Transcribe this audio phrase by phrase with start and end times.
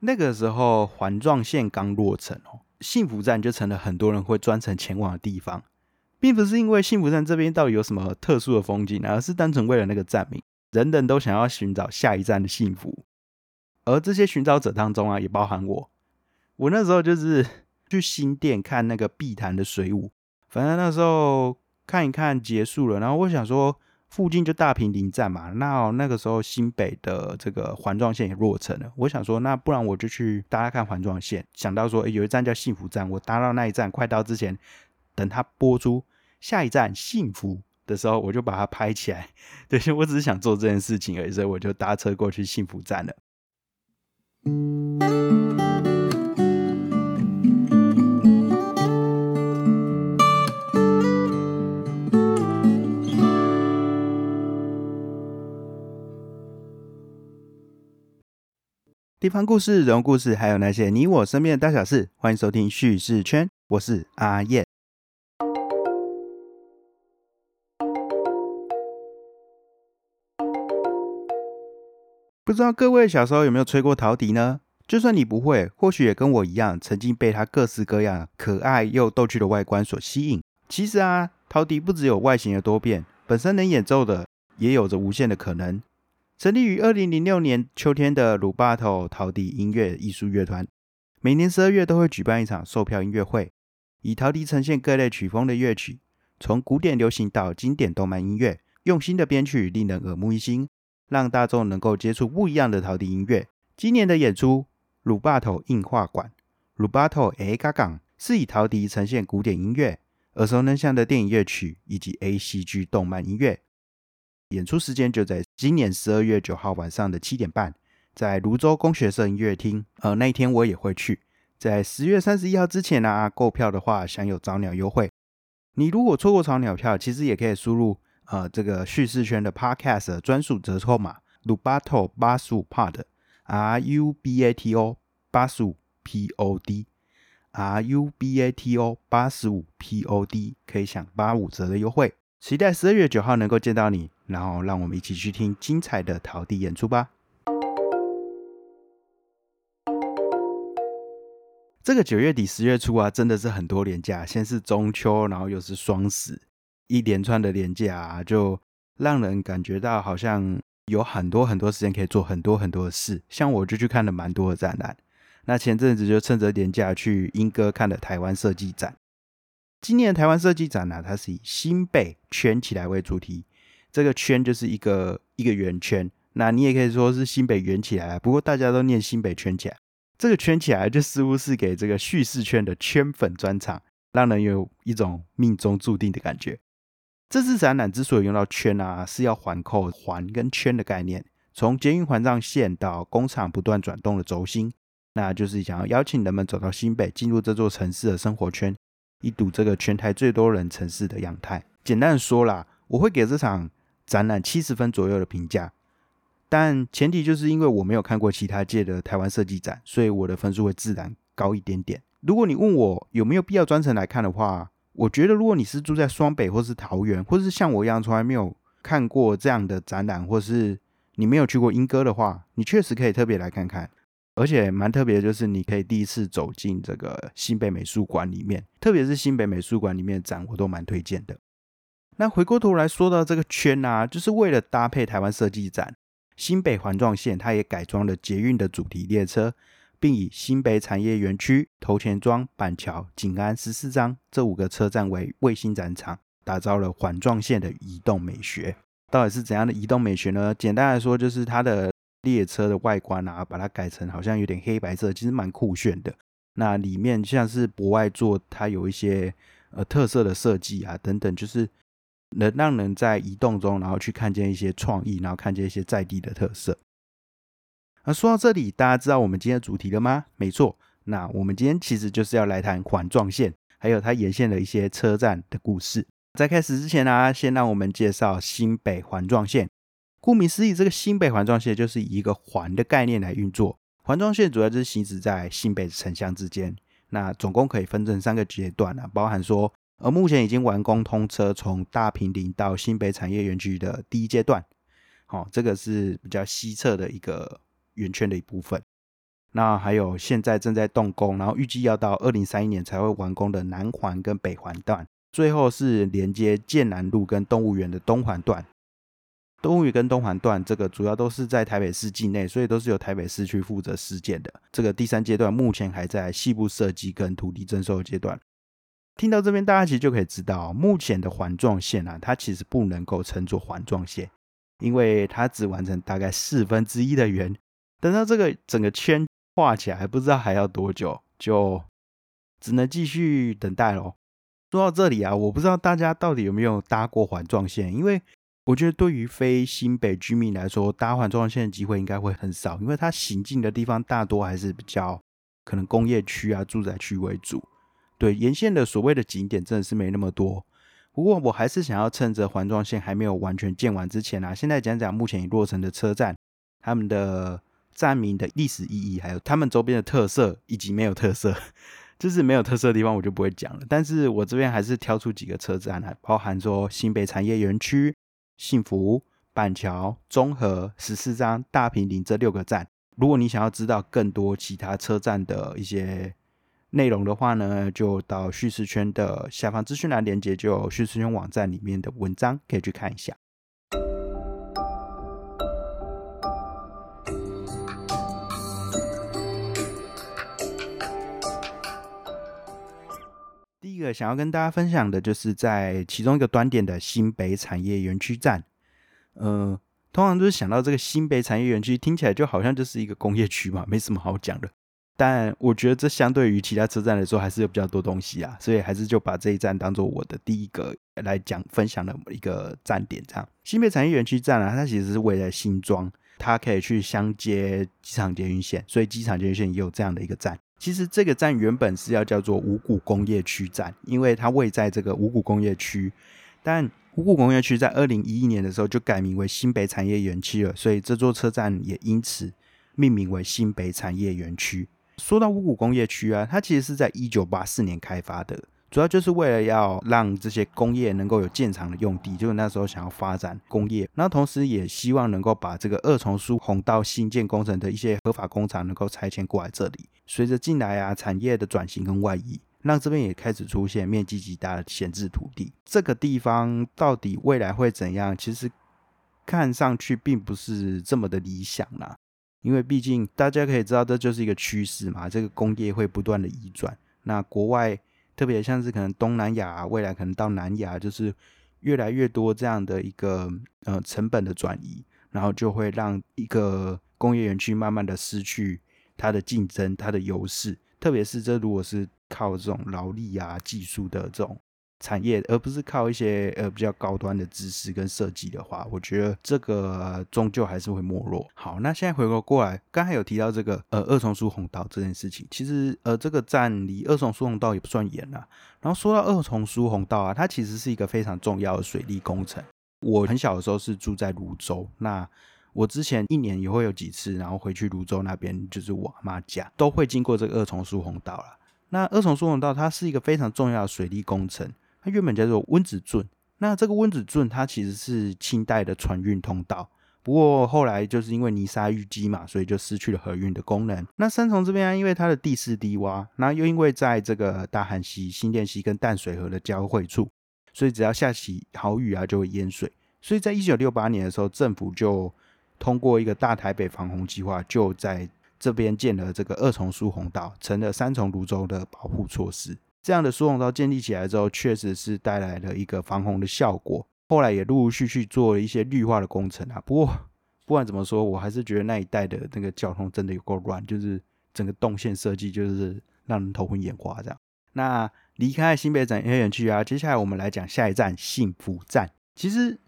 [0.00, 5.62] 那个时候环状线刚落成哦，幸福站就成了很多人会专程前往的地方，
[6.20, 13.04] 并不是因为幸福站这边到底有什么特殊的风景，而是单纯为了那个站名，人人都想要寻找下一站的幸福。
[13.84, 15.90] 而这些寻找者当中啊，也包含我。
[16.56, 17.44] 我那时候就是
[17.88, 20.12] 去新店看那个碧潭的水舞，
[20.48, 23.78] 反正那时候看一看结束了，然后我想说。
[24.08, 28.90] 附近就大平林站嘛，那那个时候新北的这个环状线也落成了。
[28.96, 31.46] 我想说，那不然我就去搭看环状线。
[31.52, 34.56] 想到说，有一站叫幸福站，我搭到那一站，快到之前，
[35.14, 36.04] 等它播出
[36.40, 39.28] 下一站幸福的时候，我就把它拍起来。
[39.68, 45.27] 对，我只是想做这件事情而已，所以我就搭车过去幸福站了。
[59.28, 63.46] 地方故事、人物故事，还有那些你我身边的大小事，欢迎收听叙事圈。
[63.68, 64.64] 我是阿燕。
[72.42, 74.60] 不知道各位小时候有没有吹过陶笛呢？
[74.86, 80.42] 就算你不会，或许也跟我一样，曾经被它各式各样、可爱又逗趣的外观所吸引。
[80.70, 85.82] 其实啊，陶笛不只有外形的多变，本身能演奏的也有着无限的可能。
[86.38, 90.68] 成立于二零零六年秋天的鲁巴头陶笛音乐艺术乐团，
[91.20, 93.50] 每年十二月都会举办一场售票音乐会，
[94.02, 95.98] 以陶笛呈现各类曲风的乐曲，
[96.38, 100.68] 从古典流行到经典动漫音乐，用心的编曲令人耳目一新，
[101.08, 103.48] 让大众能够接触不一样的陶笛音乐。
[103.76, 104.66] 今年的演出，
[105.02, 106.30] 鲁巴头映画馆，
[106.76, 109.98] 鲁巴头 A 嘎港是以陶笛呈现古典音乐、
[110.34, 113.58] 耳熟能详的电影乐曲以及 A C G 动漫音乐。
[114.50, 117.74] 演出时间就在今年十二月九号晚上的七点半，
[118.14, 119.84] 在泸州工学社音乐厅。
[120.02, 121.22] 呃，那一天我也会去。
[121.58, 125.10] 在十月三十一号之前呢，购票的话享有早鸟优惠。
[125.74, 134.98] 你如果错过早鸟票，其实也可以输入呃这个叙事圈的 Podcast 专属折扣码 Rubato 八十五 Pod，R U B A T O
[135.32, 142.14] 八十五 P O D，R U B A T O 八十五 P O D 可以享八五折的优惠。
[142.40, 144.10] 期待十二月九号能够见到你。
[144.26, 147.08] 然后，让我们一起去听精彩的陶笛演出吧。
[151.82, 156.38] 这个九月底十月初啊，真的是很多连假，先是中秋，然后又是双十，
[156.88, 158.60] 一连串的连假，啊，就
[158.98, 163.22] 让人感觉到好像有很多很多时间可以做很多很多的事。
[163.30, 164.94] 像我就去看了蛮多的展览，
[165.46, 168.94] 那前阵子就趁着连假去英歌看了台湾设计展。
[169.80, 173.44] 今年的台湾设计展呢，它是以新北圈起来为主题。
[173.92, 179.76] 这个圈就是一个一个圆圈，那你也可以说是新北圆起来，不过大家都念新北圈起来。
[180.18, 183.80] 这个圈起来就似乎是给这个叙事圈的圈粉专场，
[184.12, 186.58] 让人有一种命中注定的感觉。
[187.30, 191.24] 这次展览之所以用到圈啊，是要环扣环跟圈的概念，
[191.54, 194.72] 从捷运环状线到工厂不断转动的轴心，
[195.14, 198.76] 那就是想要邀请人们走到新北，进入这座城市的生活圈，
[199.20, 201.64] 一睹这个全台最多人城市的样态。
[201.84, 203.70] 简单的说啦，我会给这场。
[204.08, 205.70] 展览七十分左右的评价，
[206.48, 212.00] 但前提就是因为我没有看过其他届的台湾设计展，所以我的分数会自然高一点点。
[212.20, 220.78] 如果你问我有没有必要专程来看的话，我觉得如果你是住在双北或是桃园，或者是像我一样从来没有看过这样的展览，或是
[221.16, 223.90] 你没有去过莺歌的话，你确实可以特别来看看。
[224.38, 231.36] 而且蛮特别的，就是你可以第一次走进这个新北美术馆里面，特别是新北美术馆里面的展，我都蛮推荐的。
[232.16, 235.94] 那回过头来说到这个圈啊，就是为了搭配台湾设计展，
[236.36, 239.54] 新北环状线它也改装了捷运的主题列车，
[240.00, 248.76] 并以新北产业园区、头前庄、板桥、景安十四张这五个车站为卫星展场，打造了环状线的移动美学。
[249.10, 250.54] 到底是怎样的移动美学呢？
[250.54, 251.92] 简单来说，就是它的
[252.22, 256.14] 列车的外观啊，把它改成好像有点黑白色，其实蛮酷炫的。
[256.54, 259.34] 那里面像是博外座，它有一些
[259.70, 261.68] 呃特色的设计啊，等等，就是。
[262.36, 266.76] 能让人在移动中，然后去看见一些创意，然后看见一些在地的特色。
[268.04, 270.26] 那说到这里，大家知道我们今天的主题了吗？
[270.36, 276.06] 没错，那我们今天其实就是要来谈环状线，还有它沿线的一些车站的故事。
[276.34, 279.70] 在开始之前呢，先让我们介绍新北环状线。
[280.20, 283.78] 顾名思义，这个新北环状线就是以一个环的概念来运作。
[284.02, 286.74] 环状线主要就是行驶在新北城乡之间，
[287.10, 289.72] 那总共可以分成三个阶段啊，包含说。
[290.00, 294.64] 而目前已经完工通车，从大平林到新北产业园区的第一阶段，
[295.26, 297.60] 好，这个是比较西侧的一个
[297.94, 298.80] 圆圈的一部分。
[299.50, 308.64] 那还有现在正在动工，然后预计要到二零三一年才会完工的南环跟北环段，最后是连接建南路跟动物园的东环段。
[309.60, 314.52] 东物园跟东环段这个主要都是在台北市境内，所以都是由台北市区负责施建的。
[314.70, 318.38] 这个第三阶段目前还在细部设计跟土地征收的阶段。
[319.16, 324.30] 听到这边，大家其实就可以知道，目前的环状线啊，它其实不能够称作环状线，
[324.78, 327.52] 因为它只完成大概四分之一的圆。
[328.00, 329.26] 等到这个整个圈
[329.56, 331.82] 画起来，还不知道还要多久，就
[332.60, 334.14] 只能继续等待喽。
[334.70, 338.22] 说到这里啊，我不知道大家到底有没有搭过环状线，因为
[338.68, 345.18] 我觉得对于非新北居民来说，搭环状线的机会应该会很少，因为它行进的地方大多还是比较
[345.64, 347.66] 可能工业区啊、住宅区为主。
[348.18, 350.66] 对沿线的所谓的景点真的是没那么多，
[351.12, 356.36] 不过我还是想要趁着环状线还没有完全建完之前啊，现在讲讲目前已落成的车站，
[356.82, 357.62] 他们的
[357.94, 361.56] 站名的历史意义，还有他们周边的特色以及没有特色，
[362.18, 363.86] 就是没有特色的地方我就不会讲了。
[363.88, 368.14] 但是我这边还是挑出几个车站来，包含说新北产业园区、
[368.58, 369.24] 幸福、
[369.54, 372.86] 板桥、中和、十四张、大平林这六个站。
[373.16, 376.34] 如果你想要知道更多其他车站的一些，
[376.90, 383.36] 内容的话呢，就到叙事圈的下方资讯栏连接，就有叙事圈网站里面的文章可以去看一下。
[394.12, 398.64] 想要跟大家分享的就是在其中一个端点的新北产业园区站。
[399.34, 399.78] 呃，
[400.12, 404.68] 通常都是想到这个新北产业园区，听起来就好像就是一个工业区嘛，没什么好讲的。
[405.16, 413.22] 但我觉得这相对于其他车站来说，还是有比较多东西啊，所以还是就把这一站当做我的第一个来讲分享的一个站点。
[413.26, 416.08] 这样，新北产业园区站啊，它其实是位在新庄，
[416.38, 420.56] 它可以去相接机场捷运线，所以机场捷运线也有这样的一个站。
[420.78, 426.12] 其实这个站原本是要叫做五谷工业区站，因为它位在这个五谷工业区，
[426.62, 432.52] 但五谷工业区在二零一一年的时候就改名为新北产业园区了，所以这座车站也因此
[432.94, 434.88] 命名为新北产业园区。
[435.16, 450.08] 说到五谷工业区啊，它其实是在一九八四年开发的，主要就是为了要让这些工业能够有建厂的用地，就是那时候想要发展工业，那同时也希望能够把这个二重疏洪道新建工程的一些合法工厂能够拆迁过来这里。
[450.26, 455.72] 随着近来啊产业的转型跟外移，让这边也开始出现面积极大的闲置土地。
[455.84, 458.36] 这个地方到底未来会怎样？
[458.36, 458.70] 其实
[459.44, 462.16] 看上去并不是这么的理想啦。
[462.62, 465.28] 因为毕竟大家可以知道，这就是一个趋势嘛。
[465.28, 467.98] 这个工业会不断的移转，那国外
[468.38, 471.34] 特别像是可能东南亚，未来可能到南亚，就是
[471.80, 473.50] 越来越多这样的一个
[473.82, 478.80] 呃成本的转移，然后就会让一个工业园区慢慢的失去
[479.16, 480.78] 它的竞争、它的优势。
[481.00, 484.56] 特别是这如果是靠这种劳力啊、技术的这种。
[485.00, 491.46] 产业，而不是靠一些呃比较高端的知识跟设计的话，我觉得这个终究还是会没落。
[491.54, 498.46] 好，那现在回过过来，刚才有提到这个呃二重疏洪道这件事情，其实呃这个站离二重疏洪道也不算远啦。
[498.80, 502.62] 然后说到二重疏洪道啊，它其实是一个非常重要的水利工程。
[503.00, 505.28] 我很小的时候是住在泸州，那
[505.72, 511.56] 我之前一年也会有几次，然后回去泸州那边就是我妈家，都会经过这个二重疏洪道了。
[511.90, 514.68] 那二重疏洪道它是一个非常重要的水利工程。
[515.08, 516.24] 原本叫做温子圳，
[516.58, 519.88] 那这个温子圳它其实是清代的船运通道，
[520.22, 524.06] 不过后来就是因为泥沙淤积嘛，所以就失去了河运的功能。
[524.16, 530.28] 那三重这边啊，因为它的地势低洼，那又因为在这个大汉溪、新店溪跟淡水河的交汇处，
[530.72, 532.92] 所以只要下起好雨啊，就会淹水。
[533.20, 535.32] 所以在一九六八年的时候，政府就
[535.78, 542.76] 通过一个大台北防洪计划，就在这边建了这个二重疏洪道，成了三重泸州的保护措施。
[543.08, 547.08] 这样的疏洪道建立起来之后，确实是带来了一个防洪的效果。
[547.30, 549.80] 后来也陆陆续续做了一些绿化的工程啊。
[549.86, 550.06] 不过
[550.66, 554.22] 不管怎么说，我还是觉得那一带的那个交通真的有够乱，就是
[554.52, 557.40] 整个动线设计就是让人头昏眼花这样。
[557.72, 562.10] 那离开新北展业园区啊，接下来我们来讲下一站幸福站。
[562.34, 562.78] 其实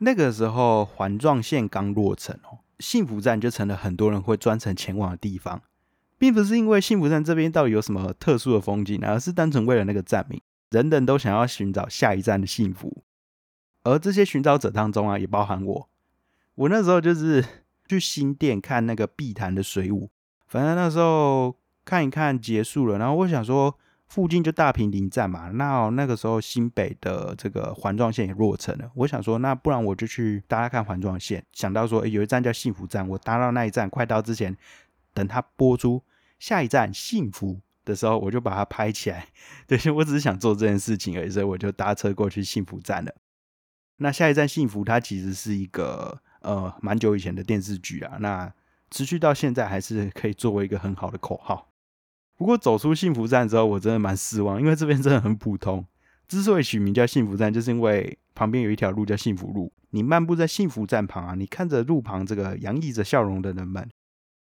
[0.00, 5.62] 那个时候环状线刚落成哦，幸福站就成了很多人会专程前往的地方。
[6.22, 13.02] 并不是因为幸福站这边到底有什么特殊的风景，而是单纯为了那个站名，人人都想要寻找下一站的幸福。
[13.82, 15.88] 而这些寻找者当中啊，也包含我。
[16.54, 17.44] 我那时候就是
[17.88, 20.10] 去新店看那个碧潭的水舞，
[20.46, 23.76] 反正那时候看一看结束了，然后我想说
[24.06, 34.56] 附近就大平林站嘛，那那个时候新北的这个环状线也落成了，我想说那不然我就去搭看环状线，想到说有一站叫幸福站，我搭到那一站快到之前。
[35.14, 36.02] 等它播出，
[36.42, 39.28] 下一站幸福的时候，我就把它拍起来。
[39.68, 43.14] 对，我只是想做这件事情而已，所以我就搭车过去幸福站了。
[43.98, 48.52] 那下一站幸福，它其实是一个呃蛮久以前的电视剧啊，那
[48.90, 51.68] 持续到现在还是可以作为一个很好的口号。
[52.36, 55.86] 不过走出幸福站之后，我真的蛮失望，因为这边真的很普通。
[56.26, 59.72] 之所以取名叫幸福站，就是因为旁边有一条路叫幸福路。
[59.90, 63.88] 你漫步在幸福站旁啊，你看着路旁这个洋溢着笑容的人们，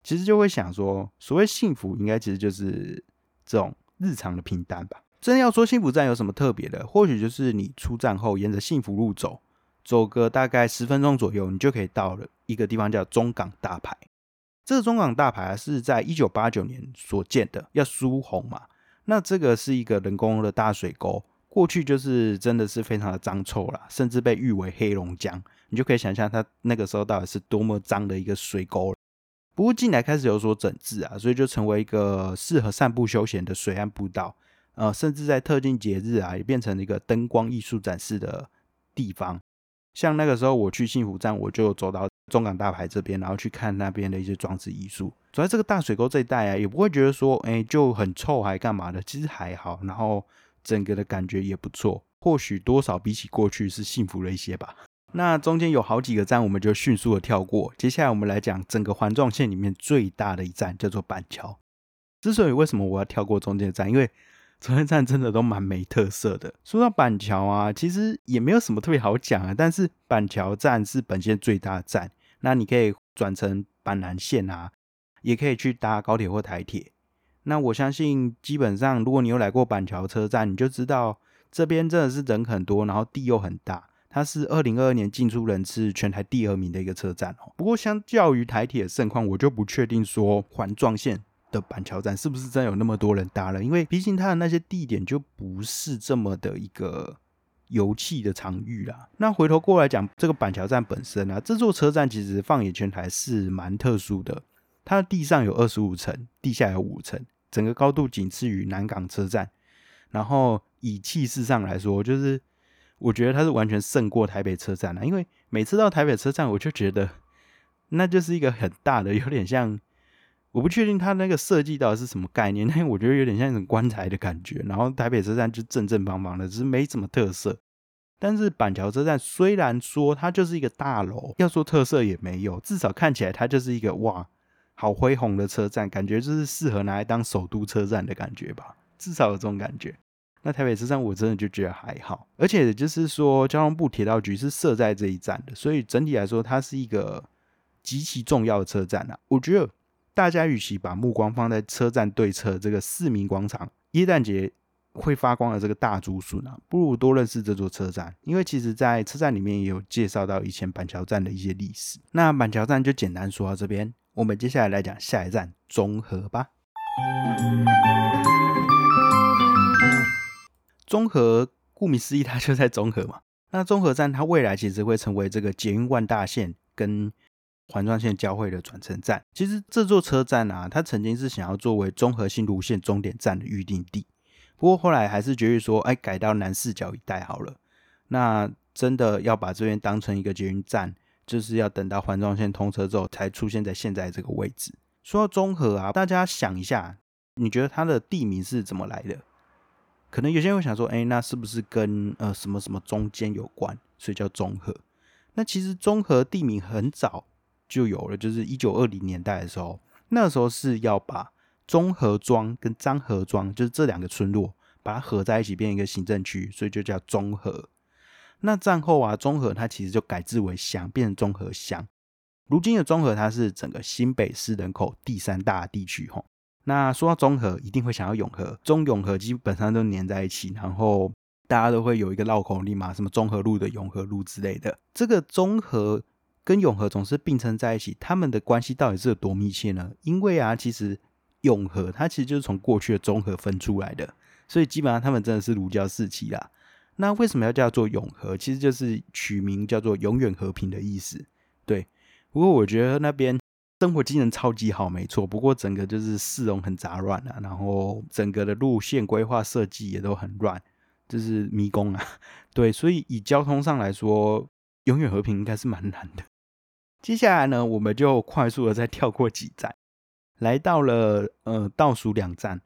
[0.07, 3.05] 其实就会想说，所谓幸福，应该其实就是
[3.45, 5.03] 这种日常的平淡吧。
[5.21, 9.41] 真要说幸福站有什么特别的，或许就是你出站后沿着幸福路走，
[9.85, 13.99] 走个大概十分钟左右，你就可以到了一个地方叫中港大排。
[14.65, 18.63] 这个中港大排是在一九八九年所建的，要疏洪嘛。
[19.07, 21.25] 那这个是一个人工的大水沟。
[21.49, 25.43] 过去就是真的是非常的脏臭啦，甚至被誉为黑龙江。
[25.71, 28.95] 你就可以想象它那个时候到底是多么脏的一个水沟。
[29.57, 34.37] 不过近来开始有所整治啊，所以就成为一个适合散步休闲的水岸步道。
[34.77, 38.49] 呃，甚至在特定节日啊，也变成了一个灯光艺术展示的
[38.95, 39.41] 地方。
[39.95, 45.13] 像那个时候我去幸福站，我就走到中港大排这边，然后去看那边的一些装置艺术。
[45.33, 49.81] 走在这个大水沟这一带啊，也不会觉得说，哎，就很臭还干嘛的，其实还好。
[49.83, 50.25] 然后。
[50.67, 54.75] 整个的感觉也不错，或许多少比起过去是幸福了一些吧。
[55.13, 57.73] 那中间有好几个站，我们就迅速的跳过。
[57.79, 61.59] 接下来我们来讲整个环状线里面最大的一站，叫做板桥。
[62.21, 64.11] 之所以为什么我要跳过中间站，因为
[64.61, 66.53] 中间站真的都蛮没特色的。
[66.65, 69.55] 说到板桥啊，其实也没有什么特别好讲啊。
[69.57, 72.11] 但是板桥站是本线最大的站，
[72.41, 74.73] 那你可以转乘板南线啊，
[75.23, 76.91] 也可以去搭高铁或台铁。
[77.45, 81.21] 那我相信，基本上如果你有来过板桥车站，你就知道
[81.53, 83.89] 这边真的是人很多，然后地又很大。
[84.17, 87.53] 它是二零二二年进出人次全台第二名的一个车站哦。
[87.55, 97.19] 不过相较于台铁盛况，我就不确定说环状线的板桥站是不是真有那么多人搭了，因为毕竟它的那些地点就不是这么的一个
[97.69, 99.07] 油气的场域啦。
[99.19, 104.43] 那回头过来讲这个板桥站本身啊，这座车站其实放眼全台是蛮特殊的，
[104.83, 107.23] 它的地上有二十五层，地下有五层。
[107.51, 109.51] 整个高度仅次于南港车站，
[110.09, 112.41] 然后以气势上来说，就是
[112.99, 115.05] 我觉得它是完全胜过台北车站了。
[115.05, 117.11] 因为每次到台北车站，我就觉得
[117.91, 119.79] 那就是一个很大的，有点像
[120.53, 124.63] 我不确定它那个设计到底是什么概念，但我觉得有点像一种棺材的感觉。
[124.67, 127.59] 然后台北车站就正正方方的，只是没什么特色。
[128.19, 134.29] 但是板桥车站虽然说它就是一个大楼，要说特色也没有，至少看起来它就是一个哇。
[134.79, 139.99] 好恢宏的车站，感觉就是适合拿来当首都车站的感觉吧，至少有这种感觉。
[140.47, 147.25] 那台北车站我真的就觉得还好，而且就是说交通部铁道局是设在这一站的，所以整体来说它是一个
[147.83, 149.19] 极其重要的车站啊。
[149.27, 149.69] 我觉得
[150.15, 154.53] 大家与其把目光放在车站对侧这个市民广场、耶诞节
[154.93, 161.99] 会发光的这个大竹笋啊，不如多认识这座车站，因为其实在车站里面也有介绍到以前板桥站的一些历史。
[162.13, 163.93] 那板桥站就简单说到这边。
[164.15, 166.51] 我们接下来来讲下一站中和吧。
[170.87, 173.21] 综合顾名思义，它就在综合嘛。
[173.51, 177.13] 那综合站它未来其实会成为这个捷运万大线跟
[177.69, 179.25] 环状线交汇的转乘站。
[179.35, 184.07] 其实这座车站啊，它曾经是想要作为综合性路线终点站的预定地，
[184.57, 187.57] 不过后来还是决议说，哎，改到南四角一带好了。
[188.09, 190.95] 那真的要把这边当成一个捷运站。
[191.27, 194.73] 就是要等到环状线通车之后，才出现在现在这个位置。
[195.03, 196.99] 说到综合啊，大家想一下，
[197.35, 199.19] 你觉得它的地名是怎么来的？
[200.17, 204.75] 可能有些人会想说，哎，那是不是跟呃什么什么中间有关，所以叫中和？
[205.35, 207.27] 那其实中和地名很早
[207.69, 211.33] 就有了，就是一九二零年代的时候，那时候是要把
[211.67, 217.69] 中和庄跟张河庄，就是这两个村落，把它合在一起变一个行政区，所以就叫中和。
[218.41, 221.87] 那战后啊，中和它其实就改制为乡，变成中和乡。
[222.47, 226.25] 如今的中和，它是整个新北市人口第三大地区吼。
[226.69, 231.13] 那说到中和，一定会想到永和，中永和基本上都粘在一起，然后
[231.47, 234.77] 大家都会有一个绕口令嘛，什么中和路的永和路之类的。
[234.93, 236.03] 这个中和
[236.43, 239.93] 跟永和总是并称在一起，他们的关系到底是有多密切呢？
[240.03, 240.99] 因为啊，其实
[241.43, 244.15] 永和它其实就是从过去的中和分出来的，
[244.49, 246.51] 所以基本上他们真的是儒教四期啦。
[246.97, 248.37] 那为什么要叫做永和？
[248.37, 251.27] 其实就是取名叫做永远和平的意思。
[251.65, 251.87] 对，
[252.33, 253.39] 不过我觉得那边
[253.81, 255.27] 生活机能超级好，没错。
[255.27, 260.61] 不过整个就是市容很杂乱啊，然后整个的路线规划设计也都很乱，
[261.09, 262.03] 就是迷宫啊。
[262.55, 264.49] 对，所以以交通上来说，
[264.85, 266.25] 永远和平应该是蛮难的。
[267.03, 269.75] 接下来呢，我们就快速的再跳过几站。
[270.39, 272.61] 来到了呃倒数两站，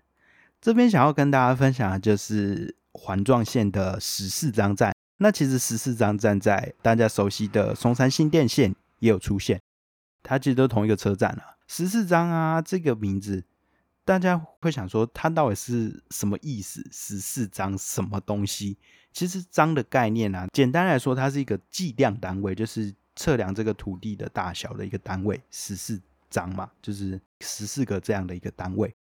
[0.60, 4.92] 这边想要跟大家分享的就是环状线的十四张站。
[5.18, 9.60] 那其实十四张站在大家熟悉的松山新电线也有出现，
[10.22, 11.56] 它其实都同一个车站啊。
[11.66, 13.44] 十四张啊这个名字，
[14.04, 16.84] 大家会想说它到底是什么意思？
[16.90, 18.76] 十四张什么东西？
[19.12, 25.40] 其实张的概念啊，简单来说，它是一个计量单位，就是测量这个土地的大小的一个单位。
[25.50, 28.94] 十四张嘛，就是十四个这样的一个单位。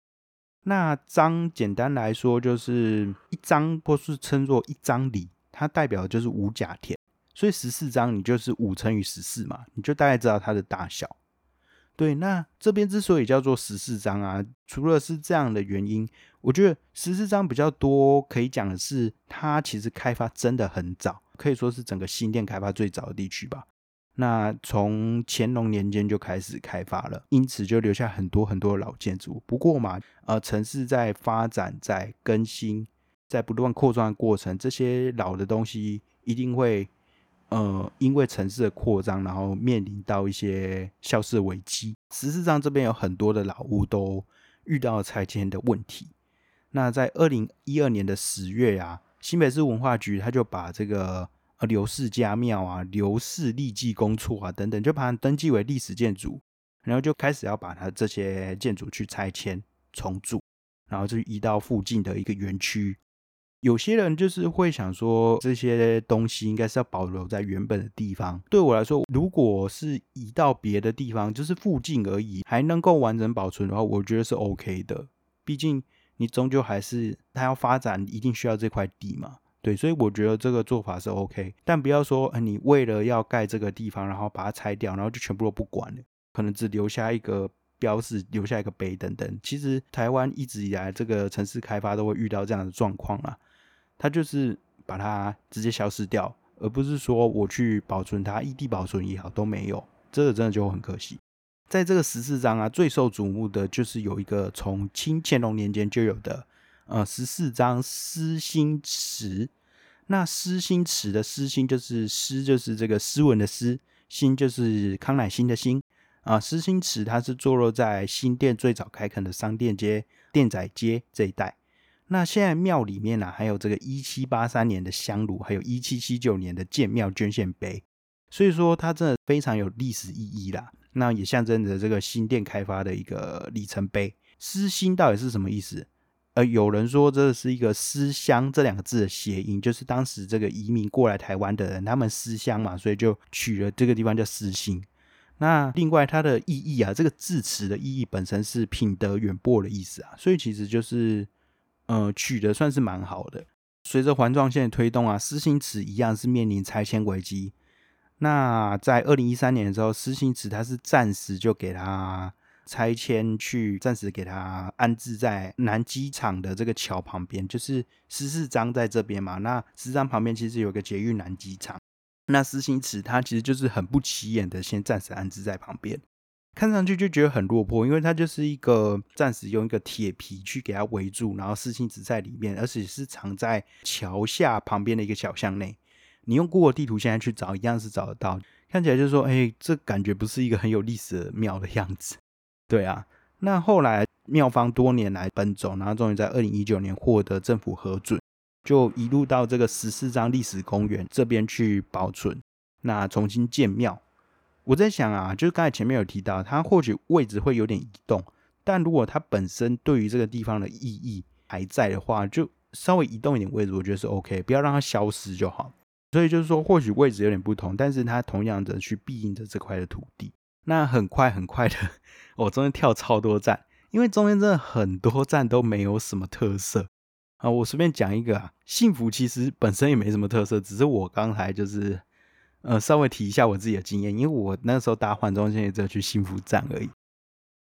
[0.64, 6.98] 那张简单来说就是一张，或是称作一张里，它代表的就是五甲田。
[7.40, 11.16] 所以十四张你就是五乘以十四嘛，你就大概知道它的大小。
[11.96, 16.06] 对，那这边之所以叫做十四章啊，除了是这样的原因，
[16.42, 23.66] 我觉得十四章比较多可以讲的是，它其实开发真的很早，可以说是整个新店开发最早的地区吧。
[24.16, 29.42] 那从乾隆年间就开始开发了，因此就留下很多很多老建筑。
[29.46, 32.86] 不过嘛，呃，城市在发展、在更新、
[33.30, 36.90] 在不断扩张的过程，这些老的东西一定会。
[37.50, 41.96] 呃，因为城市的扩张，然后面临到一些消失的危机。
[42.12, 44.24] 十四章这边有很多的老屋都
[44.66, 46.08] 遇到拆迁的问题。
[46.72, 51.28] 那在二零一二年的十月啊，新北市文化局他就把这个
[51.58, 56.40] 呃刘氏家庙啊、刘氏立纪公厝啊等等，就把它登记为历史建筑，
[56.84, 60.40] 然后就开始要把它这些建筑去拆迁重组，
[60.88, 62.96] 然后就移到附近的一个园区。
[63.62, 68.42] 有些人就是会想说，这些东西应该是要保留在原本的地方。
[68.50, 75.08] 对我来说，如果是移到别的地方，就是附近而已，还能够完整保存的话，我觉得是 OK 的。
[75.44, 75.84] 毕竟
[76.18, 79.38] 你终究还是它要发展，一定需要这块地嘛。
[79.62, 81.54] 对，所以我觉得这个做法是 OK。
[81.66, 86.02] 但不要说，你为了要盖这个地方，然后把它拆掉，然后就全部都不管了，
[86.32, 89.40] 可能只留下一个标示，留下一个碑等等。
[89.44, 93.38] 其实台湾一直以来这个城市开发都会遇到这样的状况啊。
[94.00, 94.58] 它就是
[94.88, 101.20] 把它直接消失掉，而不是说我去保存它，异地保存也好都没有，这个真的就很可惜。
[101.68, 106.48] 在这个十四章啊，最受瞩目的就是有一个从清乾隆年间就有的，
[106.88, 109.50] 呃，十四章诗心池。
[110.08, 115.80] 那诗心池的诗心就是诗，就是这个诗文的诗，心就是康乃馨的馨
[116.22, 116.40] 啊。
[116.40, 121.59] 诗心池它是坐落在新店最早开垦的商店街、店仔街这一带。
[122.12, 127.84] 那现在庙里面呢，还有这个一七八三年的香炉，还有一七七九年的建庙捐献碑，
[128.32, 130.72] 所以说它真的非常有历史意义啦。
[130.94, 134.16] 那也象征着这个新店开发的一个里程碑。
[134.40, 135.86] 思心到底是什么意思？
[136.34, 144.84] 呃，有人说这是一个思乡这两个字的谐音，就是当时这个移民过来台湾的人，他们思乡嘛，所以就取了这个地方叫思心。
[145.38, 151.28] 那另外它的意义啊，这个字词的意义本身是品德远播的意思啊，所以其实就是。
[151.90, 153.48] 呃，取得算是蛮好的。
[153.84, 157.52] 随着环状线的推动啊，思兴池一样是面临拆迁危机。
[158.20, 162.32] 那在二零一三年的时候，思兴池它是暂时就给它
[162.68, 169.40] 拆迁去，暂时给它安置在南机场的这个桥旁边，就是十四章在这边嘛。
[169.40, 171.80] 那十四章旁边其实有个捷运南机场，
[172.28, 176.00] 那思兴池它其实就是很不起眼的，先暂时安置在旁边。
[176.56, 185.78] 看上去就觉得很落魄，因为它就是一个暂时用一个铁皮去给它围住，然后四星子在里面，而且是藏在桥下旁边的一个小巷内。
[186.26, 188.40] 你用 Google 地图现在去找，一样是找得到。
[188.70, 192.18] 看起来就是说，哎，这感觉不是一个很有历史的庙的样子。
[192.68, 193.06] 对啊，
[193.40, 198.20] 那后来庙方多年来奔走，然后终于在二零一九年获得政府核准，
[198.64, 202.40] 就一路到这个十四张历史公园这边去保存，
[202.82, 204.00] 那重新建庙。
[204.70, 208.24] 我在想啊，就是刚才前面有提到，它或许位置会有点移动，
[208.64, 215.74] 但如果它本身对于这个地方的意义还在的话，就稍微移动一点位置，我觉得是 OK，不要让它消失就好。
[216.12, 220.34] 所以就是说，或许位置有点不同，但是它同样的去庇应着这块的土地。
[220.66, 221.76] 那很快很快的，
[222.36, 226.90] 我中间跳超多站，因为中间真的很多站都没有什么特色
[227.38, 227.50] 啊。
[227.50, 232.02] 我随便讲一个啊，幸福其实本身也没什么特色，只是我刚才就是。
[232.62, 236.90] 呃，稍微提一下我自己的经验，因为我那时候搭环中线也只有去幸福站而已。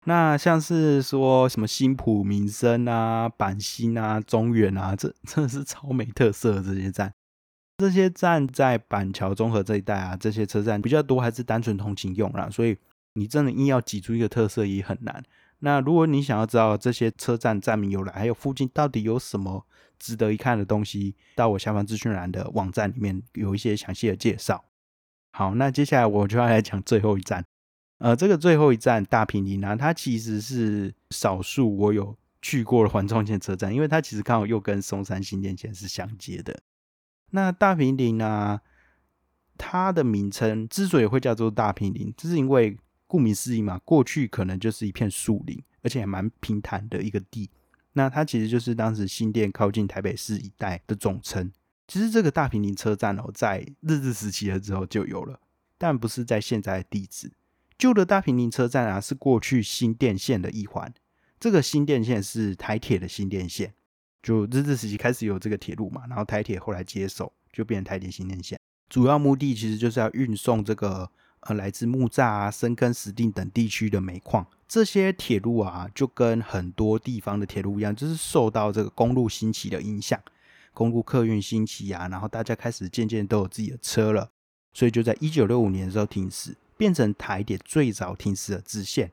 [0.05, 7.13] 那像是说什么新浦民生啊、板新啊、中原啊，这真的是超没特色的这些站。
[7.77, 12.77] 这些站在板桥综合这一带啊，这些车站比较多，还是单纯通勤用啦，所以
[13.13, 15.23] 你真的硬要挤出一个特色也很难。
[15.59, 19.65] 那如果你想要知道这些车站站名由来，还有附近到底有什么
[19.97, 24.65] 值得一看的东西，到我下方资讯栏的网站里面有一些详细的介绍。
[25.35, 27.43] 好，那接下来我就要来讲最后一站，
[27.97, 36.61] 呃，这个最后一站大平林啊，它其实是少数我有去过的环状线车站，因为它其实刚好又跟松山新店线是相接的。
[37.31, 38.61] 那大平林啊，
[39.57, 47.49] 它的名称之所以会叫做大平林，这是因为顾名思义嘛，过去可能就是一片树林，而且还蛮平坦的一个地。
[47.93, 51.51] 那它其实就是当时新店靠近台北市一带的总称。
[51.93, 55.39] 其实这个大平林车站哦，在日治时期了之后就有了，
[55.77, 57.31] 但不是在现在的地址。
[57.77, 60.91] 旧的大平林车站啊，是过去新电线的一环。
[61.39, 63.75] 这个新电线是台铁的新电线，
[64.23, 68.59] 就日治时期开始有这个铁路嘛，然后台铁后来接手，就变成台铁新电线。
[68.89, 71.07] 主要目的其实就是要运送这个
[71.41, 74.43] 呃来自木栅啊、深坑、石碇等地区的煤矿。
[74.67, 80.19] 这些铁路啊，就跟很多地方的铁路一样，就是受到这个公路兴起的影响，
[80.73, 84.31] 公路客运兴起啊，然后大家开始渐渐都有自己的车了，
[84.73, 86.55] 所以就在一九六五年的时候停驶。
[86.75, 89.11] 变成台铁最早停驶的支线，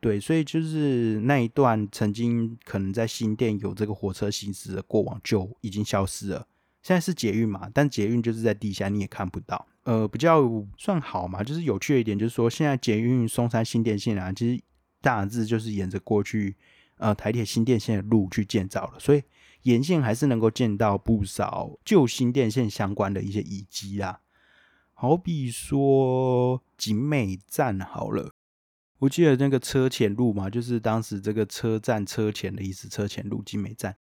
[0.00, 6.46] 对，所以就是那一段曾经可能在新店有这个火车行驶的过往就已经消失了。
[6.82, 9.66] 现在是捷运嘛，但捷运就是在地下，你也看不到。
[9.84, 10.42] 呃，比较
[10.76, 14.62] 算好嘛，就是有趣的一点就是说，现在捷运松山新店线啊，其实
[15.00, 16.56] 大致就是沿着过去
[16.98, 19.22] 呃台铁新店线的路去建造了，所以
[19.62, 24.20] 沿线还是能够见到不少旧新电线相关的一些遗迹啊。
[24.94, 28.32] 好比说景美站好了，
[28.98, 33.96] 我记得那个车前路嘛，就是当时这个车站车前的意思，车前路景美站，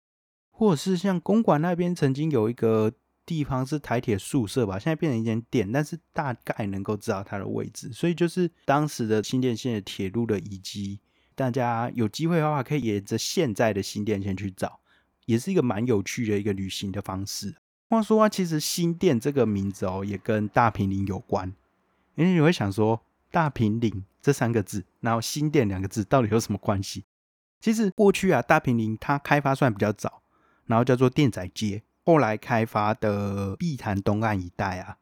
[0.49, 2.91] 或者是像公馆那边曾经有一个
[3.27, 10.99] 地方是台铁宿舍吧，现在变成一间店，但是大概能够知道它的位置，所以就是当时的新电线的铁路的遗迹，
[11.35, 14.79] 大家有机会的话可以沿着现在的新电线去找，
[15.27, 17.55] 也是一个蛮有趣的一个旅行的方式。
[17.89, 21.53] 话说啊，其实新店这个名字哦，也跟大平林有关。
[22.15, 27.03] 因为你会想说，大平林这三个字，然后新店两个字，到底有什么关系？
[27.59, 30.21] 其实过去啊，大平林它开发算比较早，
[30.65, 31.83] 然后叫做店仔街。
[32.03, 34.97] 后来开发的碧潭东岸一带啊，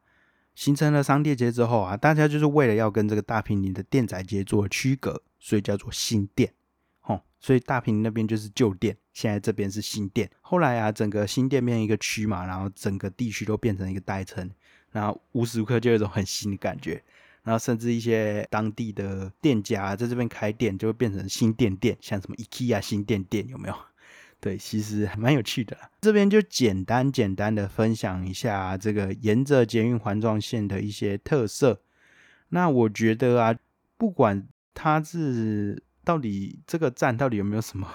[0.56, 6.52] 形成了商店街之后啊，大家就是为了要跟这个大平林的店仔街做区隔，所以叫做新店。
[7.40, 8.96] 所以大平那边就是旧店。
[9.12, 14.50] 现在这边是新店，后来啊，整个新店变一个区嘛，然后整个地区都变成一个代称，
[14.92, 17.02] 然后无时无刻就有一种很新的感觉，
[17.42, 23.74] 然后甚至一些当地的店家在这边开店，就会变成新店店，像什么 IKEA 新店店有没有？
[24.38, 25.74] 对，其实还蛮有趣的。
[26.02, 31.80] 这边就简单简单的分享一下这个沿着捷运环状线的一些特色。
[32.50, 33.56] 那我觉得啊，
[33.96, 37.86] 不管它是到底这个站到底有没有什么。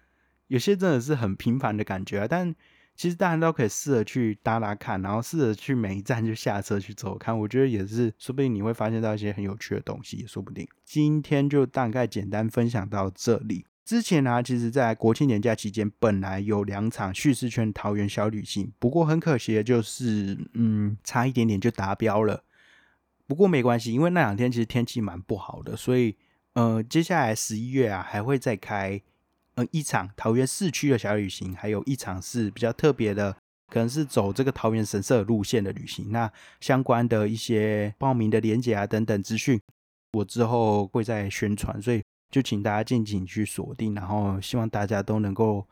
[0.48, 2.54] 有些真的是很平凡的感觉啊，但
[2.96, 10.66] 其实大家都可以试着去搭搭看，然后试着去每一站就下车去走看，我觉得也是，说不定你会发现到一些很有趣的东西，也说不定。
[10.84, 13.66] 今天就大概简单分享到这里。
[13.84, 22.42] 之前呢，其实在国庆年假期间，本来有两场叙事圈桃园小旅行，不过很可惜的就是，嗯，差一点点就达标了。
[23.26, 26.16] 不过没关系，因为那两天其实天气蛮不好的，所以，
[26.58, 29.00] 呃，接下来十一月啊，还会再开。
[29.54, 33.32] 呃，一场桃园市区的小旅行，还有一场是比较特别的，
[33.68, 36.10] 可能是走这个桃园神社路线的旅行。
[36.10, 36.28] 那
[36.60, 39.60] 相关的一些报名的连结啊等等资讯，
[40.14, 43.94] 我之后会再宣传，所以就请大家敬请去锁定。
[43.94, 45.64] 然后希望大家都能够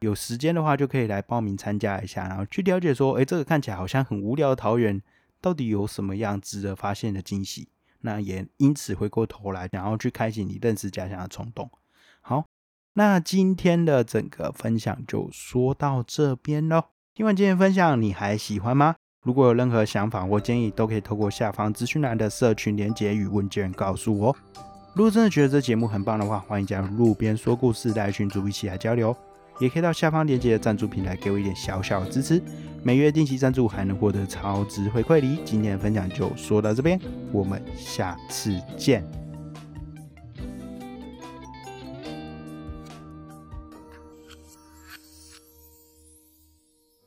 [0.00, 5.00] 有时间的话，就可以来报名参加一下，然后去了解说，哎，这个看起来好像很无聊的桃园，
[5.40, 7.68] 到底有什么样值得发现的惊喜？
[8.04, 11.68] 那也因此回过头来，然后去开启你认识家乡的冲动。
[12.20, 12.44] 好。
[12.96, 16.84] 那今天的整个分享就说到这边喽。
[17.12, 18.94] 听完今天分享，你还喜欢吗？
[19.24, 24.36] 如果有任何想法或建议，都可以透过下方资讯栏的社群连结与问卷告诉我。
[24.94, 29.16] 如果真的觉得这节目很棒的话，欢迎加入路边说故事来群组一起来交流，
[29.58, 32.42] 也可以到下方链接的赞助平台给我一点小小的支持。
[32.82, 35.38] 每月定期赞助还能获得超值回馈礼。
[35.44, 37.00] 今天的分享就说到这边，
[37.32, 39.23] 我们下次见。